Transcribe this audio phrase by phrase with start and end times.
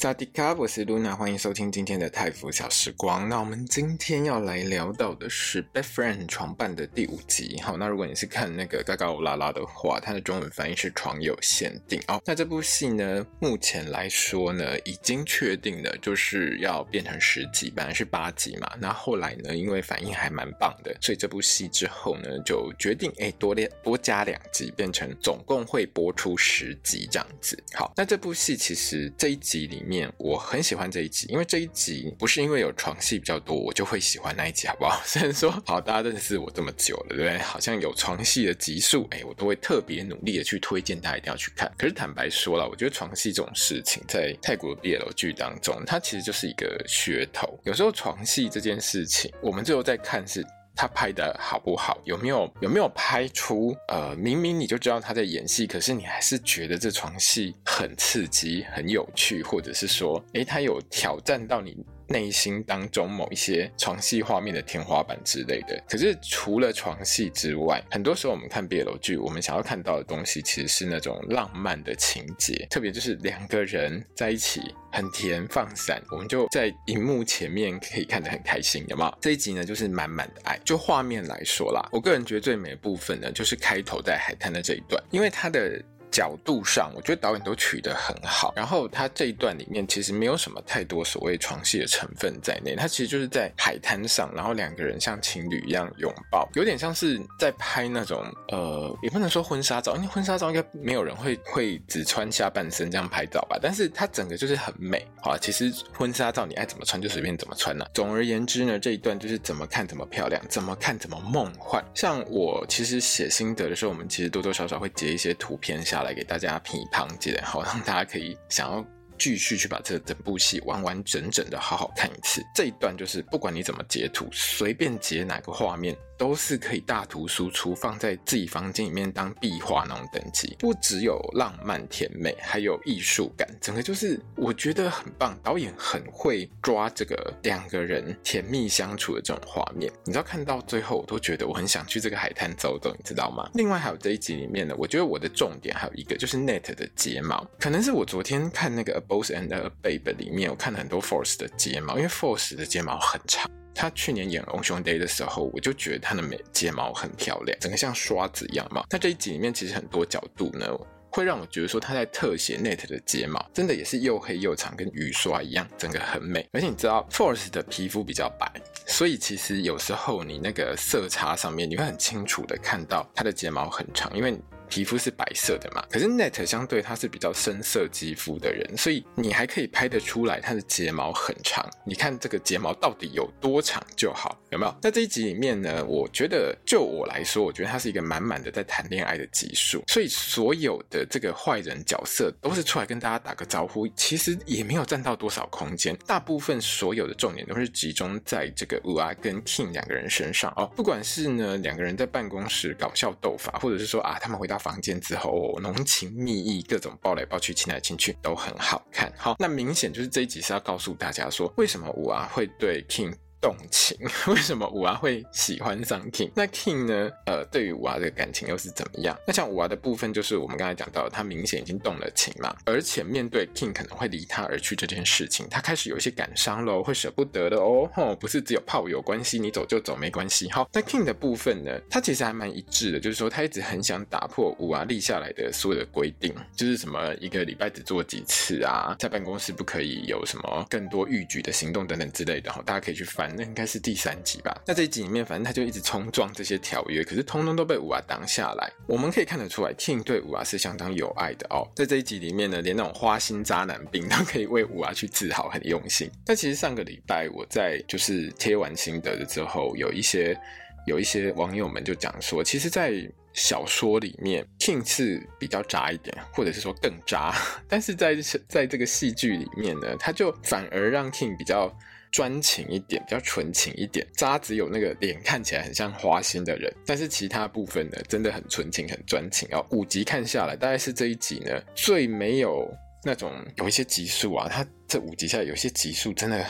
[0.00, 3.28] 萨迪卡，我是露娜，欢迎收听今天的泰服小时光。
[3.28, 7.60] 那我们今天要来聊到的是《Best Friend》床伴的第五集。
[7.64, 12.00] 好，那如果你是看那个《嘎嘎欧拉拉》的话，它的中文翻译是“床有限定”。
[12.06, 18.72] 哦，那这部戏呢，目前来说呢，已经确定了，就是要变成十集，本来是八集嘛。
[18.78, 27.60] 那后来呢，因为反应还蛮棒的，所以这部戏之后呢，就决定哎多练多加两集，变成总共会播出十集这样子。
[27.72, 30.12] 好，那这部戏其实这一集里面。
[30.18, 35.00] 我很喜欢这一集，因为这一集不是因为有床戏比较多，我就会喜欢那一集，好不好？
[35.06, 37.38] 虽然说好，大家认识我这么久了，对不对？
[37.38, 41.72] 好像有床戏的集数，哎，我都会特别努力的去推荐大家一定要去看。
[41.78, 47.58] 可是坦白说了，我觉得床戏这种事情，在泰国的 BL 剧当中，它其实就是一个噱头。
[47.64, 50.44] 有时候床戏这件事情，我们最后在看是。
[50.80, 51.98] 他拍的好不好？
[52.04, 61.84] 有没有有没有拍出呃，明明你就知道他在演戏，可是你还是觉得这床戏很刺激、很有趣，或者是说，诶，他有挑战到你。
[62.08, 79.18] 内心当中某一些床戏画面的天花板之类的，可是除了床戏之外，很多时候我们看 BL 剧，我们想要看到的东西其实是那种浪漫的情节，特别就是两个人在一起很甜放散，我们就在荧幕前面可以看得很开心，有没有？
[79.20, 80.58] 这一集呢，就是满满的爱。
[80.64, 85.82] 就画面来说啦，我个人觉得最美的部分呢，就是开头在海滩的这一段，因为它的。
[86.18, 88.52] 角度上，我觉得导演都取得很好。
[88.56, 103.56] 然后他这一段里面其实没有什么太多所谓床戏的成分在内，他其实就是在海滩上，然后两个人像情侣一样拥抱，有点像是在拍那种呃，也不能说婚纱照，因为婚纱照应该没有人会会只穿下半身这样拍照吧。
[103.62, 111.80] 但是它整个就是很美，好，其实婚纱照你爱怎么穿就随便怎么穿呢、总而言之呢，这一段就是怎么看怎么漂亮，怎么看怎么梦幻。
[111.94, 116.07] 像我其实写心得的时候，我们其实多多少少会截一些图片下来。
[116.08, 118.84] 来给大家批判起来，好让大家可以想要
[119.18, 122.42] 继续去把这整部戏完完整整的好好看一次。
[122.54, 125.94] 这一段就是不管你怎么截图，随便截哪个画面。
[126.18, 130.56] 都是可以大图输出，放在自己房间里面当壁画那种等级。
[130.58, 135.38] 不只有浪漫甜美，还有艺术感，整个就是我觉得很棒。
[135.42, 139.90] 导演很会抓这个两个人甜蜜相处的这种画面。
[140.04, 143.48] 你知道看到最后，我都觉得我很想去这个海滩走走，你知道吗？
[143.54, 153.48] 另外还有这一集里面呢，我觉得我的重点还有一个就是 Net 的睫毛，可能是我昨天看那个 A Boss and a Babe 里面，我看了很多 Force 的睫毛，因为 Force 的睫毛很长。
[153.78, 158.84] 他去年演《Om Siong Day》的时候，我就觉得他的眉睫毛很漂亮，整个像刷子一样嘛。
[158.90, 160.66] 那这一集里面其实很多角度呢，
[161.12, 166.44] 会让我觉得说他在特写 Net 的睫毛，真的也是又黑又长，跟雨刷一样，整个很美。
[166.52, 168.52] 而且你知道，Force 的皮肤比较白，
[168.84, 174.36] 所以其实有时候你那个色差上面，你会很清楚的看到他的睫毛很长，因为。
[174.68, 181.66] 皮肤是白色的嘛，可是 Net 相对他是比较深色肌肤的人，所以你还可以拍得出来他的睫毛很长。
[181.84, 184.76] 你看这个睫毛到底有多长就好，有没有？
[184.80, 200.70] 在这一集里面呢，我觉得就我来说，我觉得它是一个满满的在谈恋爱的集数，所以所有的这个坏人角色都是出来跟大家打个招呼，其实也没有占到多少空间，大部分所有的重点都是集中在这个 UA 跟 King 两个人身上哦。
[200.76, 204.57] 不管是呢两个人在办公室搞笑斗法，或者是说啊他们回到。
[204.58, 209.12] 房间之后，浓情蜜意，各种抱来抱去、亲来亲去，都很好看。
[209.16, 213.14] 好，那明显就是这一集是要告诉大家说，为什么我啊会对 King。
[213.40, 213.96] 动情，
[214.28, 216.30] 为什么五娃会喜欢上 King？
[216.34, 217.10] 那 King 呢？
[217.26, 219.16] 呃，对于五娃的感情又是怎么样？
[219.26, 227.88] 那像五娃的部分，就是我们刚才讲到，他明显已经动了情嘛，而且面对 King 可能会离他而去这件事情，他开始有一些感伤喽，会舍不得的哦。
[227.94, 230.50] 吼，不是只有炮友关系，你走就走没关系。
[230.50, 231.78] 好，那 King 的部分呢？
[231.90, 242.52] 他其实还蛮一致的，就是说他一直很想打破五娃立下来的所有的规定，就是什么一个礼拜只做几次啊，在办公室不可以有什么更多欲举的行动等等之类的。
[242.52, 243.27] 哈，大家可以去翻。
[243.36, 244.62] 那应该是第三集吧。
[244.66, 248.70] 那这一集里面，反正他就一直冲撞这些条约，可是通通都被五娃挡下来。
[248.86, 251.68] 我们可以看得出来，King 对五娃是相当有爱的哦。
[251.74, 256.10] 在这一集里面呢，连那种花心渣男病都可以为五娃去治好，很用心。
[256.24, 260.38] 但其实上个礼拜我在就是贴完心得的之后，有一些
[260.86, 262.92] 有一些网友们就讲说，其实，在
[263.34, 267.32] 小说里面，King 是比较渣一点，或者是说更渣，
[267.68, 268.16] 但是在
[268.48, 271.72] 在这个戏剧里面呢，他就反而让 King 比较
[272.10, 274.06] 专情一点，比较纯情一点。
[274.16, 279.64] 渣只有那个脸看起来很像花心的人，但是其他部分呢，真的很纯情、很专情哦。
[279.70, 282.68] 五集看下来，大概是这一集呢最没有
[283.04, 286.44] 那种有一些集数啊，他这五集下来有些集数真的。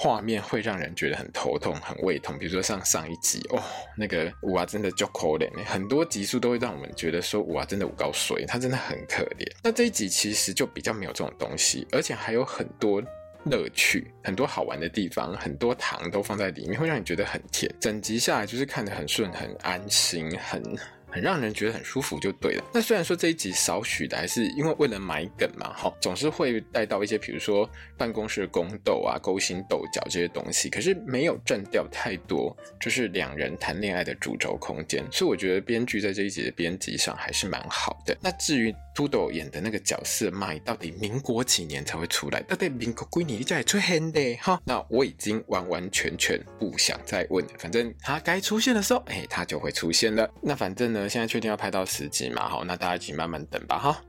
[0.00, 3.60] 画面会让人觉得很头痛、很胃痛，比如说像上一集哦，
[3.96, 9.44] 那个五娃真的就可怜，很多集数都会让我们觉得说五娃真的五高水，他真的很可怜。
[9.60, 13.02] 那这一集其实就比较没有这种东西，而且还有很多
[13.44, 17.72] 乐趣、很多好玩的地方，很多糖都放在里面，会让你觉得很甜。
[17.80, 20.62] 整集下来就是看得很顺、很安心、很。
[21.10, 22.64] 很让人觉得很舒服就对了。
[22.72, 38.14] 那虽然说这一集少许的还是因为为了买梗嘛，哈，总是会带到一些比如说办公室宫斗啊、勾心斗角这些东西，可是没有占掉太多就是两人谈恋爱的主轴空间，所以我觉得编剧在这一集的编辑上还是蛮好的。
[38.20, 42.42] 那至于嘟豆演的那个角色麦，到底民国几年才会出来？
[42.42, 44.34] 到底民国几年才会出现的？
[44.42, 50.28] 哈，那我已经完完全全不想再问了，反正他该出现的时候，哎，他就会出现了。
[50.42, 51.08] 那反正呢。
[51.08, 52.48] 现在确定要拍到十集嘛？
[52.48, 53.78] 好，那大家一起慢慢等吧。
[53.78, 54.02] 哈，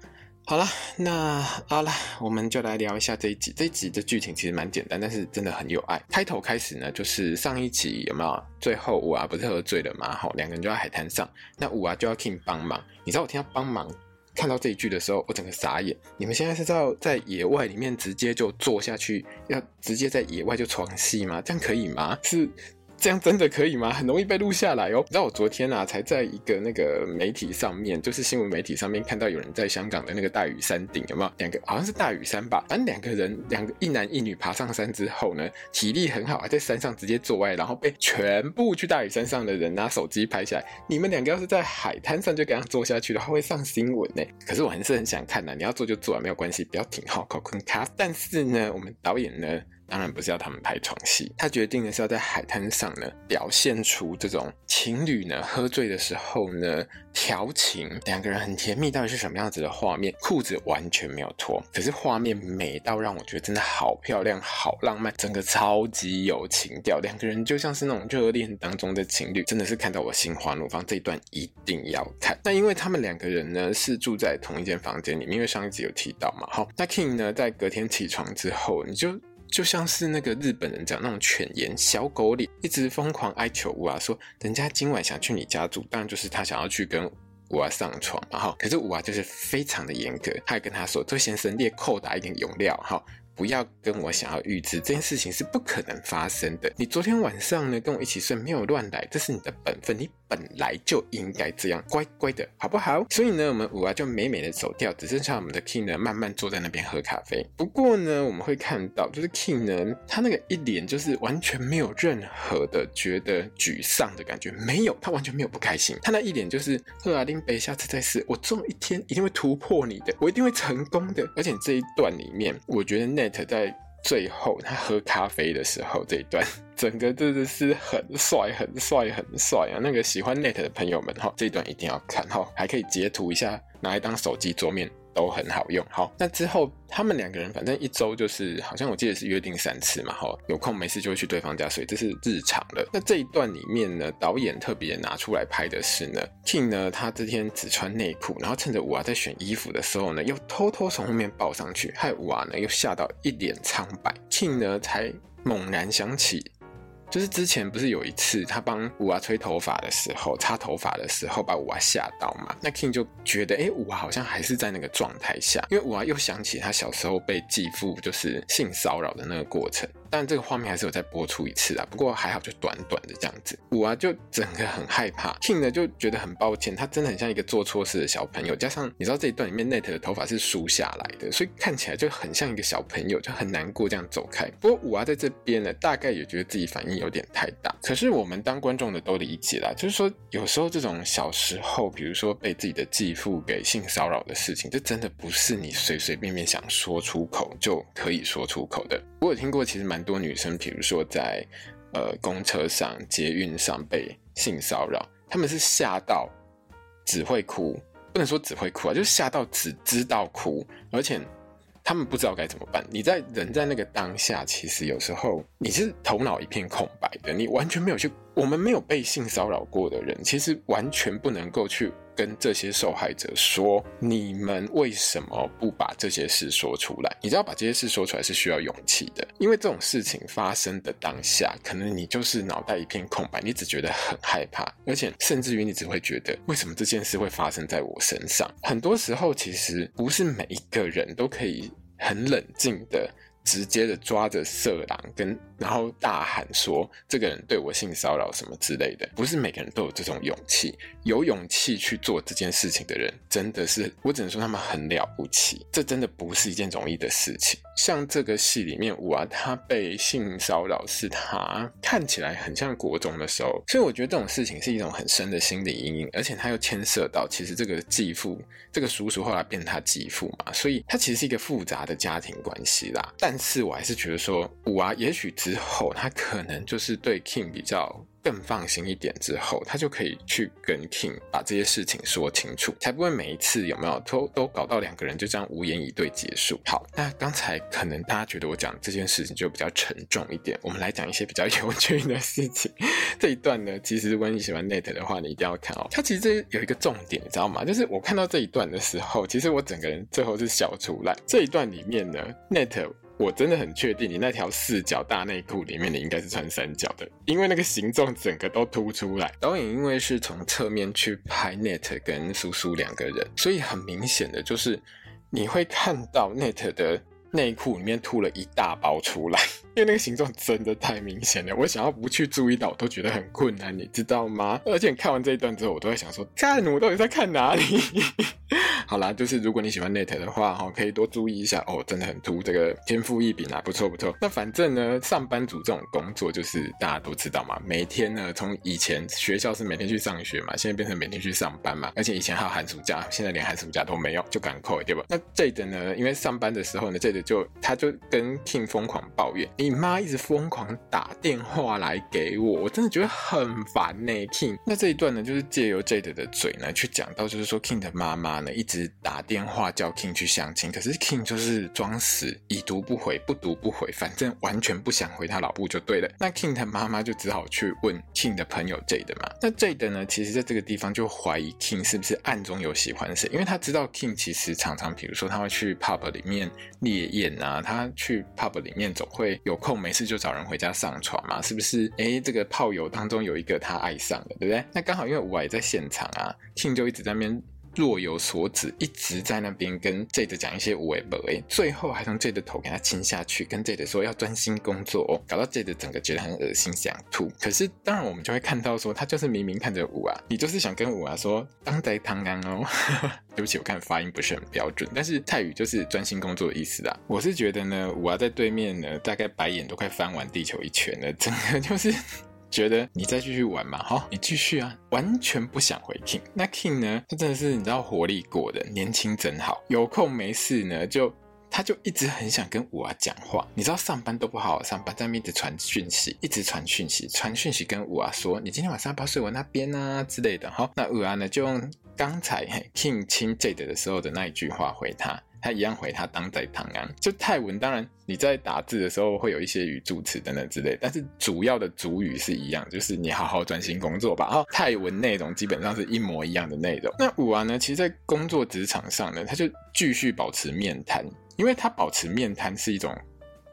[0.46, 0.66] 好了，
[0.98, 3.54] 那好了，我们就来聊一下这一集。
[3.56, 6.02] 这一集的剧情其实蛮简单，但是真的很有爱。
[6.10, 8.44] 开头开始呢，就是上一集有没有？
[8.60, 10.16] 最后五娃不是喝醉了嘛？
[10.16, 12.84] 好，两个人就在海滩上，那五娃就要 King 帮忙。
[13.06, 13.88] 你知道我听到帮忙
[14.36, 15.96] 看到这一句的时候，我整个傻眼。
[16.18, 21.42] 你们现在是知道在野外里面直接就坐下去，要直接在野外就床戏吗？
[21.42, 22.18] 这样可以吗？
[22.24, 22.50] 是。
[23.00, 23.94] 这样真的可以吗？
[23.94, 25.02] 很容易被录下来哦。
[25.08, 31.32] 你知道我昨天啊，才在一个那个媒体上面，就是新闻媒体上面看到有人在香港的那个大屿山顶，有没有？
[31.38, 40.66] 两个好像是大屿山吧，反正两个人，两个一男一女爬上山之后呢，体力很好，还在山上直接做爱，然后被全部去大屿山上的人拿手机拍下来。
[40.88, 44.22] 你们两个要是在海滩上就这样做下去的话，会上新闻呢。
[44.46, 47.88] 可是我还是很想看呐，你要做就做啊，没有关系，不要停好，考坤卡。
[47.96, 49.62] 但是呢，我们导演呢？
[49.90, 60.14] 当然不是要他们拍床戏，他决定的是要在海滩上呢，表现出这种情侣呢喝醉的时候呢调情，两个人很甜蜜，到底是什么样子的画面？
[60.22, 70.86] 裤子完全没有脱，可是画面美到让我觉得真的好漂亮、好浪漫，整个超级有情调，两个人就像是那种热恋当中的情侣，真的是看到我心花怒放。
[70.86, 72.40] 这一段一定要看。
[72.44, 79.20] 那因为他们两个人呢是住在同一间房间里面，因为上一集有提到嘛，好，那 King 呢在隔天起床之后，你就。
[79.52, 87.06] 就像是那个日本人讲那种犬颜小狗脸，一直疯狂哀求五娃说，人家今晚想去你家住，当然就是他想要去跟
[87.50, 88.56] 五娃上床然后。
[88.60, 93.04] 可是五娃就是非常的严格，他还跟他说，周先生列扣打一点用料哈。
[93.36, 96.70] 不要跟我想要预知这件事情是不可能发生的。
[96.76, 103.04] 你昨天晚上呢跟我一起睡，没有乱来，这是你的本分，你本来就应该这样乖乖的，好不好？
[103.10, 107.46] 所以呢，我们五娃就美美的走掉，只剩下我们的 King 呢慢慢坐在那边喝咖啡。
[107.58, 121.28] 不过呢，我们会看到，就是 King 呢，他那个一脸就是完全没有任何的觉得沮丧的感觉，没有，他完全没有不开心，他那一脸就是赫阿丁贝，下次再试，我总有一天一定会突破你的，我一定会成功的。
[121.36, 123.40] 而且这一段里面，我觉得 Net。
[123.50, 123.74] 在
[124.04, 126.44] 最后他喝咖啡的时候，这一段
[126.76, 129.80] 整个真的是很帅、很帅、很帅啊！
[129.82, 134.90] 那个喜欢 Net 的朋友们哈，这一段一定要看哈，还可以截图一下，拿来当手机桌面。
[135.14, 142.88] 都很好用，好，那之后他们两个人反正一周就是，好像我记得是约定三次嘛，哈，有空没事就会去对方家睡，这是日常的。
[142.94, 156.52] 那这一段里面呢，导演特别拿出来拍的是呢，King 呢他这天只穿内裤，然后趁着五娃在选衣服的时候呢，又偷偷从后面抱上去，害五娃呢又吓到一脸苍白，King 呢才猛然想起。
[157.10, 162.56] 就是之前不是有一次他帮五娃吹头发的时候，擦头发的时候把五娃吓到嘛？
[162.62, 169.90] 那 King 就觉得，哎，五娃好像还是在那个状态下，因为五娃又想起他小时候被继父就是性骚扰的那个过程。
[170.10, 173.58] 但这个画面还是有再播出一次啊，不过还好，就短短的这样子。
[173.72, 178.56] 五娃就整个很害怕，King 呢就觉得很抱歉，他真的很像一个做错事的小朋友。
[178.56, 184.50] 加上你知道这一段里面 Net 的头发是梳下来的，所以看起来就很像一个小朋友，就很难过这样走开。
[184.60, 187.76] 不过五娃在这边呢，大概也觉得自己反应有点太大。
[187.82, 199.02] 可是我们当观众的都理解啦，就是说有时候这种小时候，比如说被自己的继父给性骚扰的事情，这真的不是你随随便便想说出口就可以说出口的。
[199.22, 201.46] 我有听过，其实蛮多女生，比如说在
[201.94, 206.30] 呃公车上、捷运上被性骚扰，她们是吓到
[207.06, 207.80] 只会哭，
[208.14, 211.20] 不能说只会哭啊，就是吓到只知道哭，而且
[211.84, 212.86] 他们不知道该怎么办。
[212.92, 227.18] 你在人在那个当下，其实有时候你是头脑一片空白的，你完全没有去我们没有被性骚扰过的人，其实完全不能够去跟这些受害者说，你们为什么不把这些事说出来？
[227.22, 238.50] 你知道，把这些事说出来是需要勇气的，因为这种事情发生的当下，可能你就是脑袋一片空白，你只觉得很害怕，而且甚至于你只会觉得，为什么这件事会发生在我身上？
[238.64, 243.10] 很多时候，其实不是每一个人都可以很冷静的。
[243.50, 250.78] 直接的抓着色狼跟然后大喊说，这个人对我性骚扰什么之类的，不是每个人都有这种勇气。
[251.04, 255.66] 有勇气去做这件事情的人，真的是我只能说他们很了不起。
[255.72, 257.60] 这真的不是一件容易的事情。
[257.80, 268.38] 像这个戏里面，五啊，他被性骚扰是他看起来很像国中的时候，所以我觉得这种事情是一种很深的心理阴影，而且他又牵涉到其实这个继父，
[268.70, 273.14] 这个叔叔后来变他继父嘛，所以他其实是一个复杂的家庭关系啦。
[273.18, 278.06] 但是我还是觉得说，五啊，也许之后他可能就是对 King 比较。
[278.30, 286.60] 更放心一点之后，他就可以去跟 King 把这些事情说清楚，才不会每一次有没有都都搞到两个人就这样无言以对结束。
[286.64, 292.72] 好，那刚才可能大家觉得我讲这件事情就比较沉重一点，我们来讲一些比较 有趣的事情。
[293.20, 295.88] 这一段呢，其实如果你喜欢 Nate 的话，你一定要看哦。
[295.90, 297.66] 它其实这有一个重点，你知道吗？
[297.66, 301.16] 就是我看到这一段的时候，其实我整个人最后是笑出来。
[301.26, 302.20] 这一段里面呢
[302.52, 302.92] ，Nate。
[303.20, 309.30] 我真的很确定，你那条四角大内裤里面，你应该是穿三角的，因为那个形状整个都凸出来。
[309.42, 314.82] 导演因为是从侧面去拍 Net 跟苏苏两个人，所以很明显的就是
[315.30, 319.38] 你会看到 Net 的内裤里面凸了一大包出来，
[319.76, 321.54] 因为那个形状真的太明显了。
[321.54, 324.62] 我想要不去注意到，我都觉得很困难，你知道吗？
[324.66, 327.62] 而且看完这一段之后，我都在想说，看我到底在看哪里？
[328.90, 334.18] 好啦，就是如果你喜欢 nat 的话，哈，可以多注意一下哦，真的很突，这个天赋异禀啊，不错不错。
[334.20, 345.04] 那反正呢，上班族这种工作就是大家都知道嘛，每天呢，从以前学校是每天去上学嘛，现在变成每天去上班嘛，而且以前还有寒暑假，现在连寒暑假都没有，就赶扣，对吧？
[345.08, 354.58] 那 Jade 呢，因为上班的时候呢，Jade 就他就跟 King 疯狂抱怨，你妈一直疯狂打电话来给我，我真的觉得很烦呢，King。
[354.66, 358.79] 那这一段呢，就是借由 Jade 的嘴呢，去讲到，就是说 King 的妈妈呢，一直。
[359.02, 366.10] 打电话叫 King 去相亲，可是 King 就是装死，已读不回，不读不回，反正完全不想回他老婆就对了。
[366.20, 369.30] 那 King 的妈妈就只好去问 King 的朋友 Jade 嘛。
[369.42, 381.92] 那 Jade 呢，其实在这个地方就怀疑 King 是不是暗中有喜欢谁，因为他知道 King 其实常常，比如说他会去 pub 里面烈焰啊，他去 pub 里面总会有空没事就找人回家上床嘛，是不是？
[381.98, 384.64] 哎，这个炮友当中有一个他爱上了，对不对？
[384.74, 387.42] 那刚好因为我也在现场啊，King 就一直在那边。
[387.80, 391.18] 若有所指，一直在那边跟 Jade 讲一些无谓不，
[391.48, 397.32] 最后还从 Jade 的头给他亲下去，跟 Jade 说要专心工作哦，搞到 Jade 整个觉得很恶心，想吐。
[397.40, 402.66] 可是当然我们就会看到说，他就是明明看着五啊，你就是想跟五啊说当在唐安哦。
[403.34, 407.00] 对不起，我看发音不是很标准，但是泰语就是专心工作的意思啦。
[407.08, 411.94] 我是觉得呢，五啊在对面呢，大概白眼都快翻完地球一圈了，整个就是。
[412.50, 416.22] 觉得你再继续玩嘛，哈，你继续啊，完全不想回 King。
[416.34, 417.04] 那 King 呢？
[417.08, 419.62] 他真的是你知道活力过的，年轻真好。
[419.68, 421.14] 有空没事呢，就
[421.50, 423.48] 他就一直很想跟五啊讲话。
[423.54, 430.50] 你知道上班都不好好上班，在那一直传讯息，一直传讯息，传讯息跟五啊说，你今天晚上要不要睡我那边啊之类的。
[430.52, 435.22] 好，那五啊呢就用刚才 King 亲 Jade 的时候的那一句话回他。
[435.42, 437.58] 他一样回他当在唐安，就泰文。
[437.60, 444.26] 当然你在打字的时候会有一些语助词等等之类，但是主要的主语是一样，就是你好好专心工作吧。
[444.26, 446.94] 然后泰文内容基本上是一模一样的内容。
[446.98, 451.06] 那五啊呢，其实，在工作职场上呢，他就继续保持面瘫，
[451.38, 452.96] 因为他保持面瘫是一种。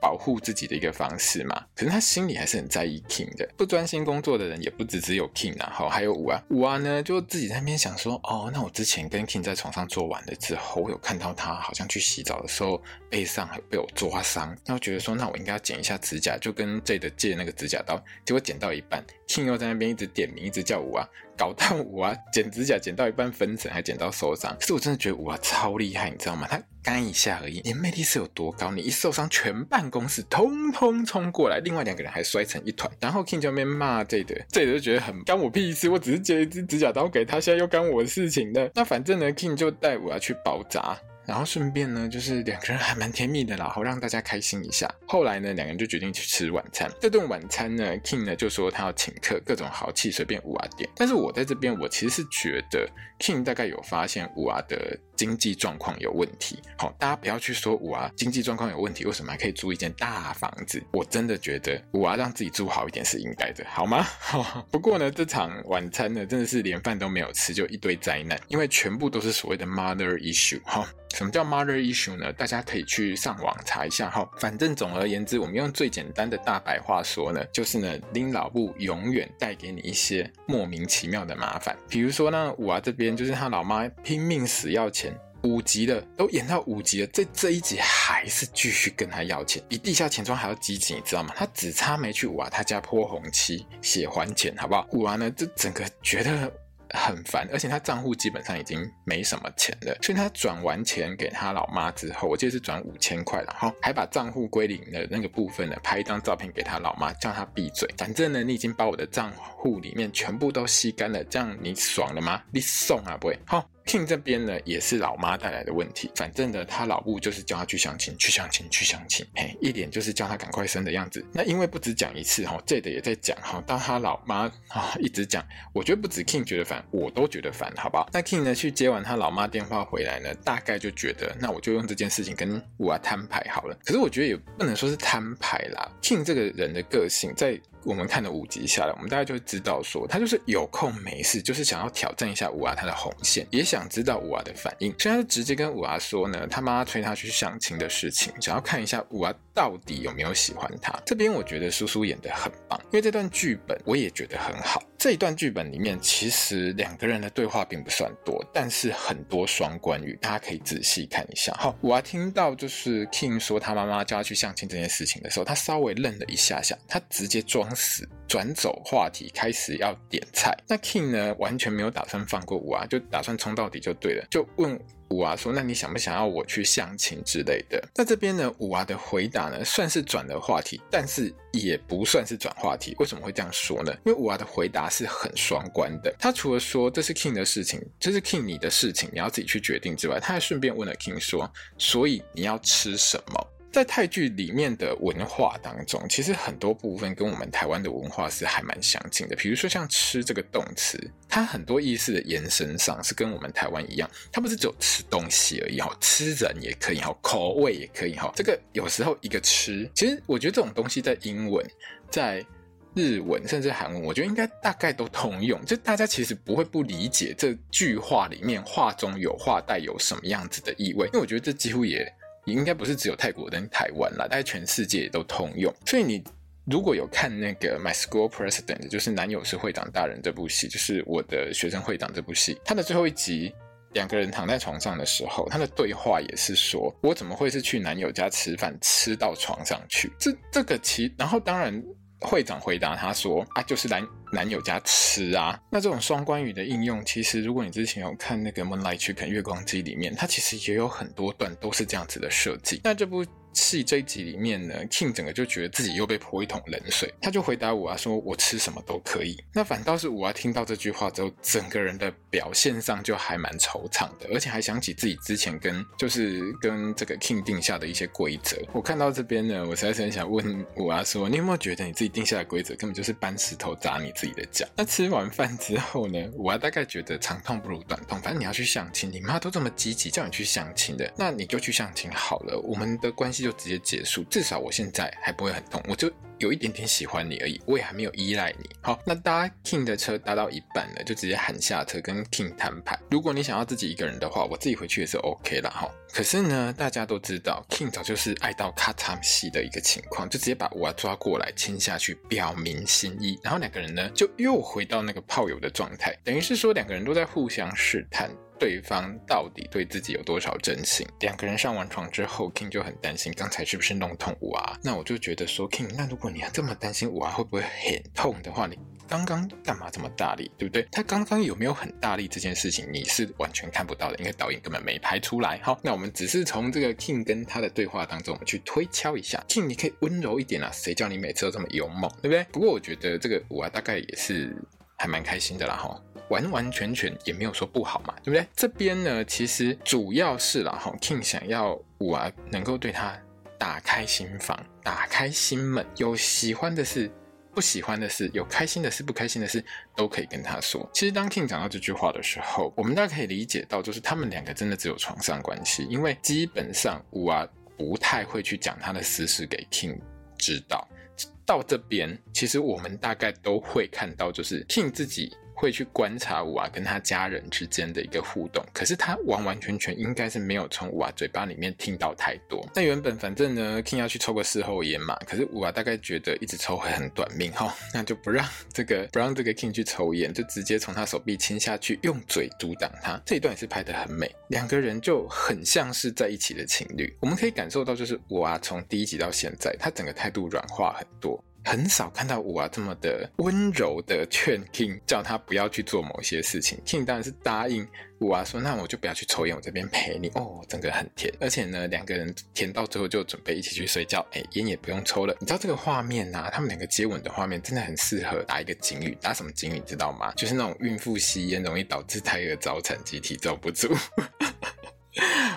[0.01, 3.49] 保护自己的一个方式嘛，可是他心里还是很在意 King 的。
[3.57, 6.43] 不专心工作的人也不只只有 King 啊，好，还有五啊。
[6.51, 21.09] 五啊呢，就自己在那边想说，哦，那我之前跟 King 在床上做完了之后，我有看到他好像去洗澡的时候背上还被我抓伤，那我觉得说，那我应该要剪一下指甲，就跟 J 的借那个指甲刀，结果剪到一半，King 又在那边一直点名，一直叫五啊。
[21.37, 24.57] 搞到我啊，剪指甲剪到一半分层，还剪到受伤。
[24.59, 26.47] 可是我真的觉得我超厉害，你知道吗？
[26.51, 28.71] 他干一下而已，你魅力是有多高？
[28.71, 32.91] 你一受伤，全办公室通通冲过来，另外两个人还摔成一团。
[33.01, 38.71] 然后 King 就那边骂这的，这的就觉得很干我屁事，我只是借一支指甲刀给他，现在又干我的事情的。
[38.75, 40.97] 那反正呢，King 就带五啊去包扎。
[41.27, 44.89] 然后顺便呢，就是两个人还蛮甜蜜的啦，好让大家开心一下。
[45.07, 46.91] 后来呢，两个人就决定去吃晚餐。
[47.01, 50.89] 这顿晚餐呢，King 呢就说他要请客，各种豪气随便五啊点。
[50.95, 56.61] 但是我在这边，我其实是觉得 King 大概有发现五啊的经济状况有问题。
[56.77, 60.83] 好，大家不要去说五娃经济状况有问题，为什么还可以租一间大房子？
[60.93, 64.03] 我真的觉得五娃让自己住好一点是应该的，好吗？
[64.03, 70.61] 好， 不过呢，这场晚餐呢，真的是连饭都没有吃，就一堆灾难，因为全部都是所谓的 mother issue。
[70.65, 72.31] 哈，什么叫 mother issue 呢？
[72.35, 74.11] 大家可以去上网查一下。
[74.11, 81.75] 哈，反正总而言之，我们用最简单的大白话说呢，就是呢，拎老布永远带给你一些莫名其妙的麻烦。
[81.89, 85.15] 比如说呢，五娃这边就是他老妈拼命死要钱。
[85.43, 91.33] 五集的，都演到五集了，这这一集还是继续跟他要钱，比地下钱庄还要积极，你知道吗？
[91.37, 94.85] 他只差没去挖他家泼红漆写还钱，好不好？
[94.91, 96.53] 五娃呢，这整个觉得
[96.91, 107.89] 很烦，而且他账户基本上已经没什么钱了，所以他转完钱给他老妈之后，我记得是转五千块，然后还把账户归零的那个部分呢，拍一张照片给他老妈，叫他闭嘴。
[107.97, 112.43] 反正呢，你已经把我的账户里面全部都吸干了，这样你爽了吗？
[112.53, 113.69] 你送啊，不会好。
[113.87, 116.11] King 这边呢，也是老妈带来的问题。
[116.17, 121.25] 反正呢，他老母就是叫他去相亲，去相亲，去相亲，嘿，一脸就是叫他赶快生的样子。
[121.33, 128.11] 那因为不止讲一次哈，这的也在讲哈，当他老妈啊一直讲，我觉得不止 King 觉得烦，我都觉得烦，好不好？
[128.13, 133.79] 那 King 呢去接完他老妈电话回来呢，大概就觉得，那我就用这件事情跟五娃摊牌好了。
[133.85, 137.61] 可是我觉得也不能说是摊牌啦，King 这个人的个性在。
[137.87, 144.93] 我们看了五集下来，我们大概就会知道说，他就是有空没事，就是想要挑战一下五娃他的红线，也想知道五娃的反应。
[144.99, 150.93] 所以他就直接跟五娃说呢，他妈催他去相亲的事情，想要看一下五娃到底有没有喜欢他。
[151.07, 154.83] 这边我觉得叔叔演的很棒，因为这段剧本我也觉得很好。
[155.07, 161.53] 这一段剧本里面，其实两个人的对话并不算多，但是很多双关语，大家可以仔细看一下。
[161.61, 170.53] 好，我还听到就是 King 说他妈妈叫他去相亲这件事情的时候，他稍微愣了一下下，他直接装死，转走话题，开始要点菜。
[170.67, 174.77] 那 King 呢，完全没有打算放过我啊，就打算冲到底就对了，就问。
[175.09, 182.95] 五娃说：“那你想不想要我去相亲之类的？”那这边呢，五娃的回答呢，算是转了话题，但是也不算是转话题。
[182.99, 183.93] 为什么会这样说呢？
[184.05, 186.15] 因为五娃的回答是很双关的。
[186.19, 199.37] 他除了说这是 King 的事情，这是 King 你的事情，你要自己去决定之外，他还顺便问了 King 说：“所以你要吃什么？”在泰剧里面的文化当中，其实很多部分跟我们台湾的文化是还蛮相近的。
[199.37, 208.33] 比如说像“吃”这个动词，它很多意思的延伸上是跟我们台湾一样，它不是只有吃东西而已哈，吃人也可以哈，口味也可以哈。
[208.35, 211.63] 这个有时候一个“吃”，其实我觉得这种东西在英文、
[212.11, 212.43] 在
[212.95, 215.63] 日文甚至韩文，我觉得应该大概都通用。
[215.67, 222.11] 就大家其实不会不理解这句话里面话中有话带有什么样子的意味，因为我觉得这几乎也。
[222.53, 225.73] 应该不是只有泰国跟台湾啦，大概全世界都通用。
[225.85, 226.23] 所以你
[226.65, 233.55] 如果有看那个《My School President》，就是男友是会长大人这部戏，就是我的学生会长这部戏，他的最后一集，
[233.93, 241.83] 两个人躺在床上的时候，他的对话也是说：“我怎么会是去男友家吃饭，吃到床上去？”这这个其，然后当然。
[242.27, 252.81] 会长回答他说：“啊，就是男男友家吃啊。”那这种双关语的应用，其实如果你之前有看那个《Moonlight Chicken》月光机里面，它其实也有很多段都是这样子的设计。
[252.83, 253.25] 那这部。
[253.57, 268.57] 戏这一集里面呢，King 整个就觉得自己又被泼一桶冷水，他就回答五娃说：“我吃什么都可以。”那反倒是五娃听到这句话之后，整个人的表现上就还蛮惆怅的，而且还想起自己之前跟就是跟这个 King 定下的一些规则。
[268.75, 283.46] 我看到这边呢，我实在是很想问五娃说：“你有没有觉得你自己定下的规则根本就是搬石头砸你自己的脚？”那吃完饭之后呢，五娃大概觉得长痛不如短痛，反正你要去相亲，你妈都这么积极叫你去相亲的，那你就去相亲好了，我们的关系。
[283.47, 288.69] 就直接结束，至少我现在还不会很痛，我就有一点点喜欢你而已，我也还没有依赖你。
[288.83, 292.99] 好，那搭 King 的车搭到一半了，就直接喊下车跟 King 摊牌。
[293.09, 295.71] 如果你想要自己一个人的话，我自己回去也是 OK 啦。
[295.71, 295.89] 哈。
[296.13, 303.39] 可是呢，大家都知道 King 早就是爱到卡惨戏的一个情况，就直接把我抓过来亲下去，表明心意。
[303.45, 308.29] 然后两个人呢，就又回到那个炮友的状态，等于是说两个人都在互相试探。
[308.59, 311.07] 对方到底对自己有多少真心？
[311.21, 314.79] 两个人上完床之后，King 就很担心刚才是不是弄痛五啊。
[314.83, 320.87] 那我就觉得说，King，那如果你要这么担心五啊会不会很痛的话，你刚刚干嘛这么大力，对不对？
[320.91, 325.61] 他刚刚有没有很大力这件事情，你是完全看不到的，因为导演根本没拍出来。
[325.63, 332.45] 好，那我们只是从这个 King 跟他的对话当中，我们去推敲一下，King，你可以温柔一点啊，谁叫你每次都这么勇猛，对不对？
[332.51, 334.57] 不过我觉得这个五啊大概也是
[334.99, 336.03] 还蛮开心的啦，哈。
[336.29, 338.47] 完完全全也没有说不好嘛，对不对？
[338.57, 343.17] 这边呢，其实主要是啦哈，King 想要五娃能够对他
[343.59, 347.11] 打开心房、打开心门，有喜欢的事
[347.55, 350.89] 不喜欢的事，有开心的事，不开心的事，都可以跟他说。
[350.93, 359.99] 其实当 King 讲到这句话的时候，我们大家可以理解到，就是他们两个真的只有床上关系，因为基本上五啊不太会去讲他的私事给 King
[360.37, 360.87] 知道。
[361.47, 365.35] 到这边，其实我们大概都会看到，就是 King 自己。
[365.57, 372.65] 会去观察五娃跟他家人之间的一个互动，可是他完完全全应该是没有从五娃嘴巴里面听到太多。
[372.75, 383.19] 那原本反正呢，King 要去抽个事后烟嘛，可是五娃大概觉得一直抽会很短命哈，那就不让这个不让这个 King 去抽烟，就直接从他手臂亲下去，用嘴阻挡他。
[383.25, 387.17] 这一段也是拍得很美，两个人就很像是在一起的情侣。
[387.19, 391.43] 我们可以感受到，就是五娃从第一集到现在，他整个态度软化很多。
[391.67, 396.79] 很少看到五娃这么的温柔的劝 King，叫他不要去做某些事情。
[396.87, 397.85] King 当然是答应
[398.21, 404.25] 五娃说：“那我就不要去抽烟，我这边陪你。”哦，整个很甜，而且呢，两个人甜到最后就准备一起去睡觉。
[404.31, 405.37] 哎，烟也不用抽了。
[405.41, 410.33] 你知道这个画面啊，他们两个接吻的画面真的很适合打一个警语，打什么警语你知道吗？
[410.37, 413.93] 就是那种孕妇吸烟容易导致胎儿早产、集体遭不住。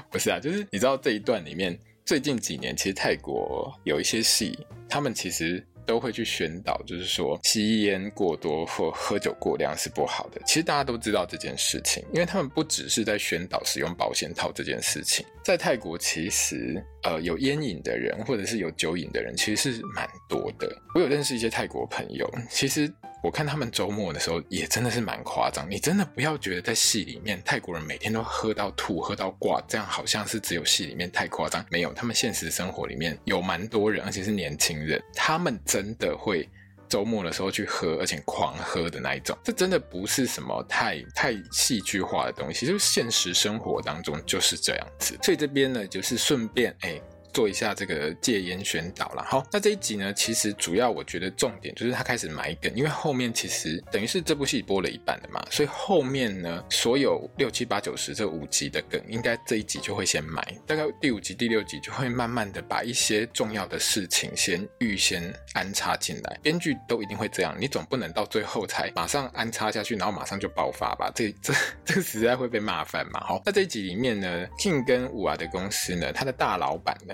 [0.09, 4.57] 不是啊，就是你知道这一段里面，最近几年其实泰国有一些戏，
[4.89, 5.63] 他们其实。
[5.89, 10.39] 都会去宣导，就是说吸烟过多或喝酒过量是不好的。
[10.45, 15.25] 其实大家都知道这件事情，因为他们不只是在宣导使用保险套这件事情。
[15.43, 20.71] 在泰国，其实呃有烟瘾的人或者是有酒瘾的人，其实是蛮多的。
[20.93, 22.87] 我有认识一些泰国朋友，其实。
[23.21, 31.65] 我看他们周末的时候也真的是蛮夸张，你真的不要觉得在戏里面泰国人每天都喝到吐、喝到挂，这样好像是只有戏里面太夸张。
[31.69, 36.47] 没有，他们现实生活里面有蛮多人，而且是年轻人，他们真的会
[36.87, 39.37] 周末的时候去喝，而且狂喝的那一种。
[39.43, 45.17] 这真的不是什么太太戏剧化的东西，就是现实生活当中就是这样子。
[45.21, 47.01] 所以这边呢，就是顺便哎。
[47.33, 49.23] 做一下这个戒烟宣导了。
[49.23, 66.39] 好，那这一集呢，其实主要我觉得重点就是他开始埋梗，因为后面其实等于是这部戏播了一半的嘛，所以后面呢，所有六七八九十这五集的梗，应该这一集就会先埋，大概第五集、第六集就会慢慢的把一些重要的事情先预先安插进来。
[66.41, 71.11] 编剧都一定会这样，你总不能到最后才马上安插下去，然后马上就爆发吧？
[71.13, 71.53] 这 这
[71.85, 73.19] 这个实在会被骂翻嘛。
[73.21, 77.13] 好，那这一集里面呢，King 跟五娃的公司呢，他的大老板呢。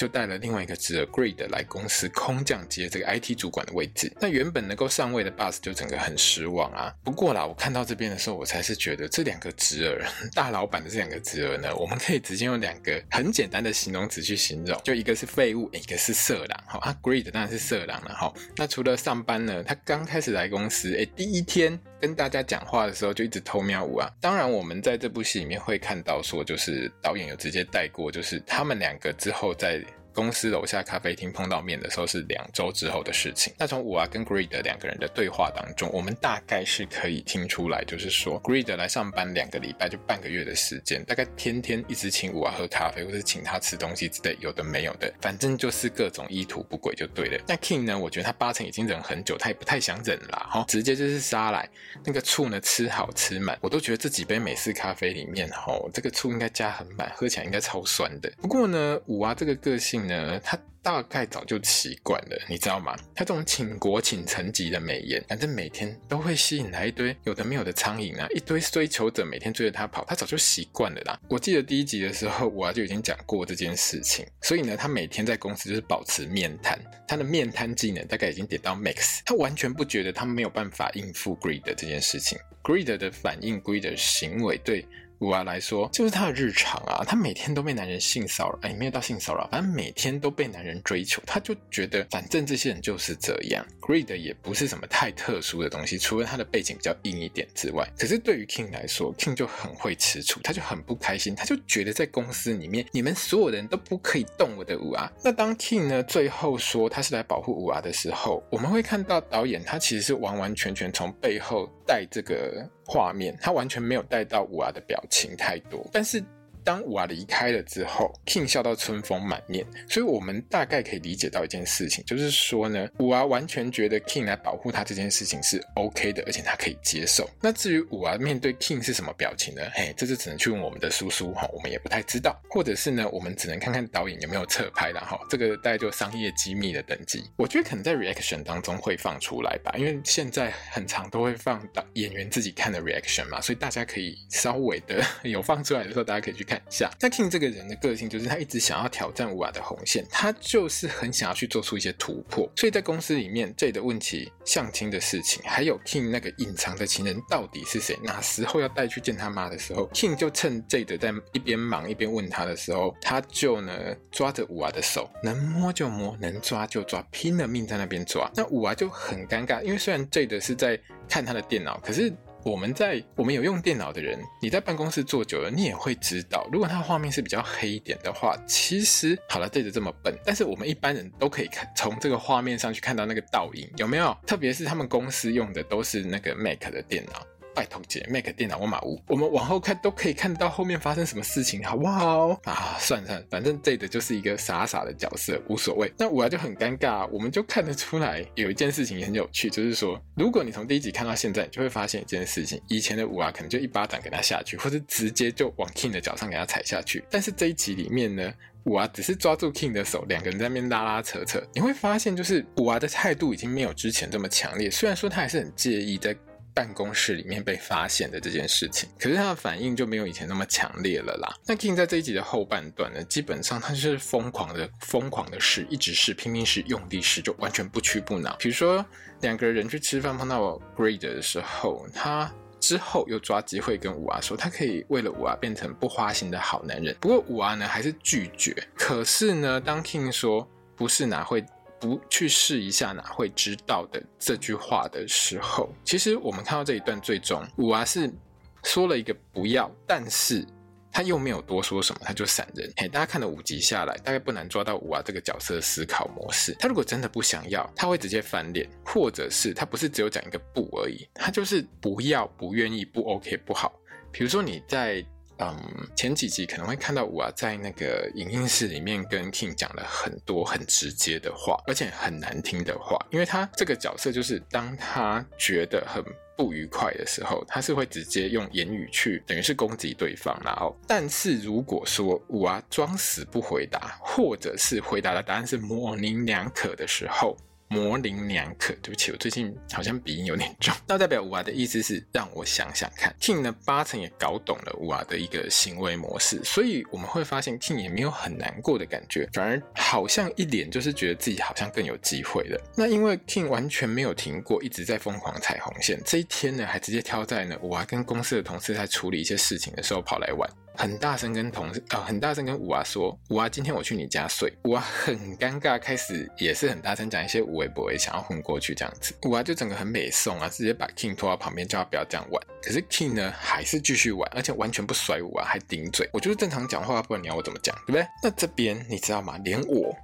[0.00, 4.10] 就带了另外一个侄儿 Greed 来公司空降接这个 IT 主管的位置。
[4.18, 6.90] 那原本能够上位的 Boss 就整个很失望啊。
[7.04, 10.02] 不过啦，我看到这边的时候，我才是觉得这两个侄儿，
[10.34, 16.64] 大老板的这两个侄儿呢，我们可以直接用两个很简单的形容词去形容，就一个是废物，一个是色狼。
[16.66, 18.14] 好啊，Greed 当然是色狼了。
[18.14, 24.10] 好，那除了上班呢，他刚开始来公司，哎，第一天跟大家讲话的时候就一直偷瞄我啊。
[24.18, 29.84] 当然，我们在这部戏里面会看到说，就是导演有直接带过，就是他们两个之后在。
[30.12, 33.52] 公司楼下咖啡厅碰到面的时候是两周之后的事情。
[33.58, 47.42] 那从五娃跟 Greed 两个人的对话当中，我们大概是可以听出来，就是说 Greed 来上班两个礼拜就半个月的时间，大概天天一直请五娃喝咖啡，或是请他吃东西之类，有的没有的，反正就是各种意图不轨就对了。
[47.46, 47.98] 那 King 呢？
[47.98, 51.68] 我觉得他八成已经忍很久，他也不太想忍了哈，直接就是杀来
[52.04, 58.32] 那个醋呢，吃好吃满，我都觉得这几杯美式咖啡里面哈，这个醋应该加很满，喝起来应该超酸的。
[58.40, 59.99] 不过呢，五娃这个个性。
[60.06, 62.96] 呢，他大概早就习惯了，你知道吗？
[63.14, 71.20] 他这种倾国倾城级的美颜，反正每天都会吸引来一堆有的没有的苍蝇啊，一堆追求者每天追着他跑，他早就习惯了啦。
[71.28, 84.86] 我记得第一集的时候，我就已经讲过这件事情，所以呢，他每天在公司就是保持面瘫，他的面瘫技能大概已经点到 max，他完全不觉得他没有办法应付 Greed 这件事情，Greed 的反应，Greed 的行为对。
[85.20, 93.64] 五娃来说，就是他的日常啊，他每天都被男人性骚扰，哎，没有到性骚扰，反正每天都被男人追求，他就觉得反正这些人就是这样。
[93.80, 105.10] Greed 也不是什么太特殊的东西，除了他的背景比较硬一点之外，可是对于 King 来说，King 就很会吃醋，他就很不开心，他就觉得在公司里面，你们所有人都不可以动我的五娃。
[105.22, 116.22] 那当 King 呢最后说他是来保护五娃的时候，我们会看到导演他其实是完完全全从背后带这个画面，他完全没有带到五娃的表情太多，但是。
[116.64, 127.28] 当五娃离开了之后，King 笑到春风满面，所以我们大概可以理解到一件事情，就是说呢，五娃完全觉得 King 来保护他这件事情是 OK 的，而且他可以接受。
[127.40, 129.62] 那至于五娃面对 King 是什么表情呢？
[129.74, 137.24] 嘿，这就只能去问我们的叔叔哈，我们也不太知道，或者是呢，我们只能看看导演有没有侧拍了哈，这个大概就商业机密的等级。
[137.36, 146.49] 我觉得可能在 reaction 当中会放出来吧，因为现在很长都会放导演员自己看的 reaction 嘛，所以大家可以稍微的 有放出来的时候，大家可以去。
[146.50, 146.90] 看一下。
[147.00, 152.50] 那 King 这个人的个性就是他一直想要挑战五娃的红线，他就是很想要去做出一些突破。
[152.56, 163.72] 所以在公司里面，J 的问起相亲的事情，还有 King 那个隐藏的情人到底是谁，哪时候要带去见他妈的时候，King 就趁 J 的在一边忙一边问他的时候，他就呢
[164.10, 168.28] 抓着五娃的手，能摸就摸，能抓就抓，拼了命在那边抓。
[168.34, 172.12] 那五娃就很尴尬，因为虽然 J 的是在看他的电脑，可是。
[172.42, 184.16] 我们在我们有用电脑的人，你在办公室坐久了，你也会知道，如果它的画面是比较黑一点的话，其实好了，这就这么笨，但是我们一般人都可以看从这个画面上去看到那个倒影，有没有？
[184.26, 187.26] 特别是他们公司用的都是那个 Mac 的电脑。
[187.60, 192.28] 拜托姐，Mac 电脑我马屋，我们往后看都可以看到后面发生什么事情，好不好？
[192.44, 195.92] 啊，算算，反正这的就是一个傻傻的角色，无所谓。
[195.98, 207.04] 那五娃就很尴尬，我们就看得出来有一件事情也很有趣，就是说，如果你从第一集看到现在，就会发现一件事情：以前的五娃可能就一巴掌给他下去，或者直接就往 King 的脚上给他踩下去。
[207.10, 208.32] 但是这一集里面呢，
[208.64, 216.16] 五娃只是抓住 King 的手，两个人在那边拉拉扯扯，你会发现就是五娃的态度已经没有之前这么强烈，虽然说他还是很介意在。
[216.54, 221.34] 办公室里面被发现的这件事情，可是他的反应就没有以前那么强烈了啦。
[221.46, 228.34] 那 King 在这一集的后半段呢，基本上他是疯狂的、疯狂的试，一直试，拼命试，用力试，就完全不屈不挠。
[228.36, 228.84] 比如说
[229.20, 236.96] 两个人去吃饭碰到 Grader 的时候，他之后又抓机会跟五娃说，他可以为了五娃变成不花心的好男人。
[237.00, 238.54] 不过五娃呢还是拒绝。
[238.74, 241.44] 可是呢，当 King 说不是哪会。
[241.80, 248.12] 不去试一下哪会知道的这句话的时候，其实我们看到这一段最终五娃是
[248.62, 250.46] 说了一个不要，但是
[250.92, 252.70] 他又没有多说什么，他就闪人。
[252.76, 256.54] 嘿，大家看了五集下来，大概不难抓到五娃这个角色的思考模式。
[256.58, 263.72] 他如果真的不想要，他会直接翻脸，或者是他不是只有讲一个不而已，他就是不要、不愿意、不 OK、不好。
[264.12, 265.04] 比如说你在。
[265.42, 265.56] 嗯，
[265.96, 272.98] 前几集可能会看到五娃在那个影音室里面跟 King 讲了很多很直接的话，而且很难听的话。
[273.10, 276.04] 因为他这个角色就是当他觉得很
[276.36, 280.38] 不愉快的时候，他是会直接用言语去等于是攻击对方。
[280.44, 287.34] 然后，但是如果说五娃装死不回答，或者是回答的答案是模棱两可的时候。
[287.72, 290.74] 模棱两可，对不起，我最近好像鼻音有点重。
[290.88, 302.60] 那代表五娃的意思是让我想想看，King 呢八成也搞懂了五娃的一个行为模式，所以我们会发现 King 也没有很难过的感觉，反而好像一脸就是觉得自己好像更有机会了。
[302.76, 310.50] 那因为 King 完全没有停过，一直在疯狂踩红线，这一天呢还直接挑在呢五娃跟公司的同事在处理一些事情的时候跑来玩。
[310.80, 319.14] 很大声跟同事啊、很大声跟五娃说：“五娃，今天我去你家睡。”五娃很尴尬，开始也是很大声讲一些无为不为，想要混过去这样子。
[319.26, 322.42] 五娃就整个很美送啊，直接把 King 拖到旁边，叫他不要这样玩。
[322.62, 326.08] 可是 King 呢，还是继续玩，而且完全不甩五娃，还顶嘴。
[326.14, 328.06] 我就是正常讲话，不然你要我怎么讲，对不对？
[328.22, 329.36] 那这边你知道吗？
[329.44, 329.94] 连我。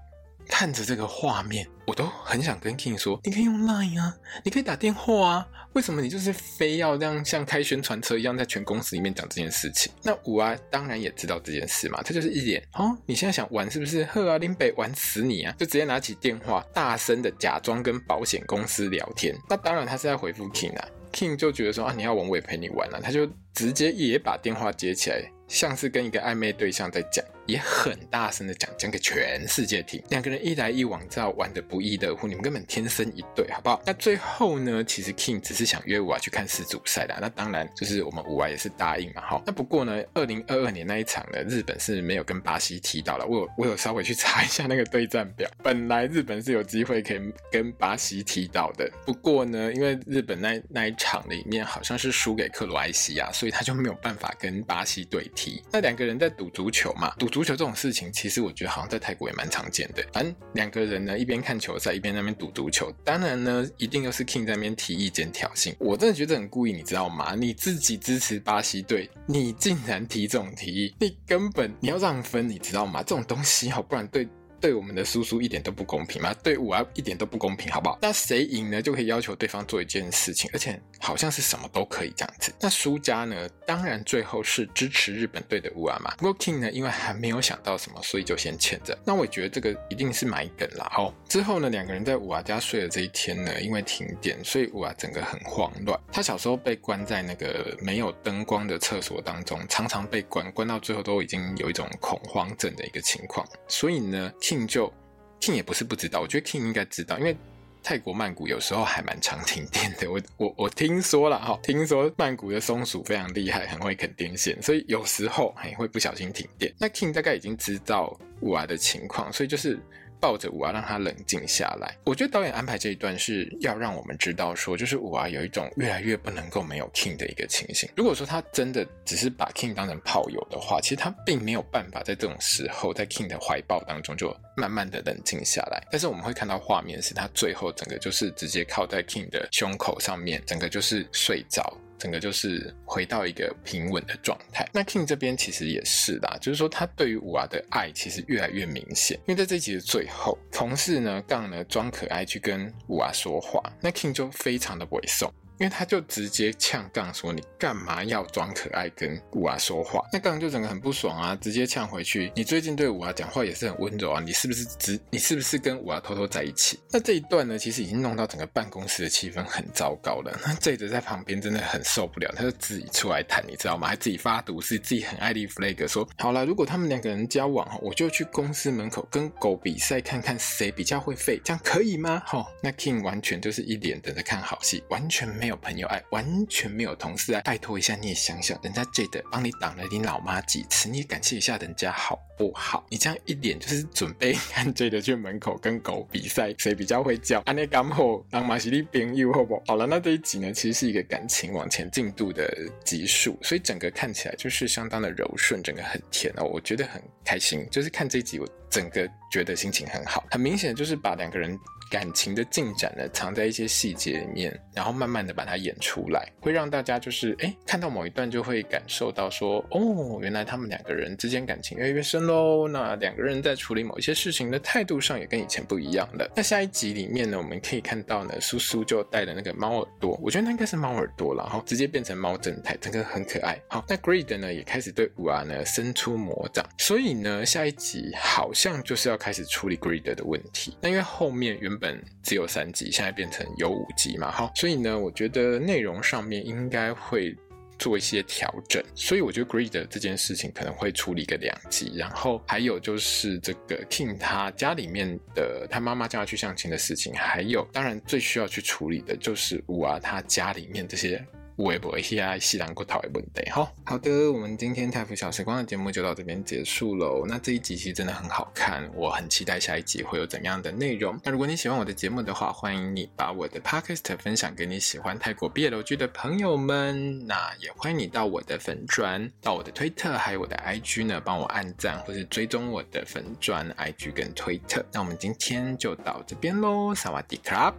[0.48, 14.04] 看着这个画面，我都很想跟 King 说：“你可以用 Line 啊，你可以打电话啊，为什么你就是非要这样像开宣传车一样，在全公司里面讲这件事情？”那五啊当然也知道这件事嘛，他就是一脸哦，你现在想玩是不是？
[14.06, 15.54] 呵啊，林北玩死你啊！
[15.58, 19.36] 就直接拿起电话，大声的假装跟保险公司聊天。
[19.48, 27.24] 那当然他是在回复 King 啊，King 就觉得说啊，你要玩我也陪你玩啊，他就直接也把电话接起来，像是跟一个暧昧对象在讲。
[27.46, 30.02] 也很大声的讲，讲给全世界听。
[30.10, 32.26] 两个人一来一往，知道玩的不亦乐乎。
[32.26, 33.80] 你们根本天生一对，好不好？
[33.86, 37.16] 那最后呢，其实 King 只是想约我去看世足赛的。
[37.20, 39.42] 那当然，就是我们五娃也是答应嘛，哈。
[39.46, 43.24] 那不过呢，二零二二年那一场呢，日本是没有跟巴西踢到了。
[43.26, 47.20] 我有我有稍微去查一下那个对战表，本来日本是有机会可以
[47.52, 48.90] 跟巴西踢到的。
[49.04, 55.62] 不过呢，因为日本那那一场里面好像是输给克罗埃西亚，所以他就没有办法跟巴西对踢。
[55.70, 57.35] 那两个人在赌足球嘛，赌。
[57.36, 60.02] 足球这种事情，其实我觉得好像在泰国也蛮常见的。
[60.10, 62.90] 反正两个人呢，一边看球赛，一边那边赌足球。
[63.04, 65.74] 当然呢，一定又是 King 在那边提意见挑衅。
[65.78, 67.34] 我真的觉得很故意，你知道吗？
[67.34, 73.02] 你自己支持巴西队，你竟然提这种提议，你根本你要让分，你知道吗？
[73.02, 74.26] 这种东西好，不然对。
[74.60, 76.34] 对我们的叔叔一点都不公平吗？
[76.42, 77.98] 对五娃一点都不公平，好不好？
[78.00, 82.52] 那谁赢呢，就可以要求对方做一件事情，而且好像是什么都可以这样子。
[82.60, 86.14] 那输家呢，当然最后是支持日本队的五娃嘛。
[86.16, 88.96] 不过 King 呢，因为还没有想到什么，所以就先欠着。
[89.04, 90.88] 那我觉得这个一定是埋梗啦。
[90.92, 95.98] 好，之后呢，两个人在五娃家睡的这一天呢，因为停电，所以五娃整个很慌乱。
[96.12, 103.46] 他小时候被关在那个没有灯光的厕所当中，常常被关，关到最后都已经有一种恐慌症的一个情况。
[103.68, 104.92] 所以呢，King 就
[105.40, 107.36] King 也不是不知道，我觉得 King 应该知道，因为
[107.82, 110.08] 泰国曼谷有时候还蛮常停电的。
[110.10, 116.72] 我我我听说了哈，听说曼谷的松鼠非常厉害，很会啃电线，所以有时候还会不小心停电。
[116.78, 119.78] 那 King 大概已经知道雾娃的情况，所以就是。
[120.20, 121.96] 抱着五娃，让他冷静下来。
[122.04, 127.88] 我觉得导演安排这一段是要让我们知道，说就是五娃有一种越来越不能够没有 King 的一个情形。
[127.96, 135.82] 如果说他真的只是把 King 当成炮友的话，其实他并没有办法在这种时候在 King 的怀抱当中就慢慢的冷静下来。
[135.90, 141.76] 但是我们会看到画面是他最后整个就是直接靠在 King 的胸口上面，整个就是睡着。
[141.98, 144.68] 整个就是回到一个平稳的状态。
[144.72, 149.18] 那 King 这边其实也是啦，就是说他对于五娃的爱其实越来越明显。
[149.26, 155.30] 因为在这集的最后，同事呢杠呢装可爱去跟五娃说话，那 King 就非常的猥琐。
[155.58, 170.38] 因为他就直接呛杠说：“你干嘛要装可爱跟五娃说话？”那杠就整个很不爽啊，直接呛回去：“你最近对五娃讲话也是很温柔啊，你是不是只你是不是跟五娃偷偷在一起？”那这一段呢，其实已经弄到整个办公室的气氛很糟糕了。
[170.44, 173.88] 那 Jade 在旁边真的很受不了，他就自己出来谈，你知道吗？
[173.88, 186.26] 还自己发毒誓，自己很爱立 flag 说：“好了，如果他们两个人交往，我就去公司门口跟狗比赛，看看谁比较会吠，这样可以吗？”齁，那 King 完全就是一脸等着看好戏，完全没没有朋友爱，完。
[186.48, 192.84] 全没有同事爱，拜托一下，你也想想，人家 jad 帮你挡了你老妈几次，你也感谢一下人家好不好？
[192.90, 197.42] 你这样一脸就是准备看 jad 去门口跟狗比赛，谁比较会叫？
[197.46, 199.62] 安尼刚好当马西利朋友好不好？
[199.68, 202.52] 好了，那这一集呢，其实是一个感情往前进度的
[202.84, 207.64] 集数，所以整个看起来就是相当的柔顺，整个很甜哦，我觉得很开心。
[207.70, 211.56] 就是看这一集，我整个觉得心情很好，很明显就是把两个人。
[211.96, 222.68] 感情的进展呢，藏在一些细节里面，然后慢慢的把它演出来，会让大家就是哎，看到某一段就会感受到说，哦，原来他们两个人之间感情越来越深喽。
[222.68, 226.30] 那两个人在处理某一些事情的态度上也跟以前不一样了。
[226.36, 233.58] 那下一集里面呢，我们可以看到呢，苏苏就戴了那个猫耳朵，我觉得那应该是猫耳朵了，然后直接变成猫正太，整个很可爱。
[233.70, 240.76] 好，那 Greed 呢也开始对五娃呢伸出魔掌，所以呢下一集好像就是要开始处理 Greed 的问题。
[240.82, 241.85] 那因为后面原本
[242.22, 247.36] 只有三集，现在变成有五集嘛，好，所以呢，我觉得内容上面应该会
[247.78, 261.22] 做一些调整，所以我觉得 Greed 这件事情可能会处理个两集，然后还有就是这个 King 他家里面的他妈妈叫他去相亲的事情，还有当然最需要去处理的就是五啊他家里面这些。
[261.56, 267.24] 微博一下西兰骨头的问题，好好的，我们今天泰福小时光的节目就到这边结束喽。
[267.26, 271.18] 那这一集其实真的很好看，我很期待下一集会有怎样的内容。
[271.24, 277.26] 那如果你喜欢我的节目的话，欢迎你把我的 podcast 分享给你喜欢泰国 BL 剧的朋友们。
[277.26, 284.84] 那也欢迎你到我的粉专、到我的推特还有我的 IG 呢，帮我按赞或是追踪我的粉专、IG 跟推特。
[284.92, 287.74] 那我们今天就到这边喽，萨瓦迪卡。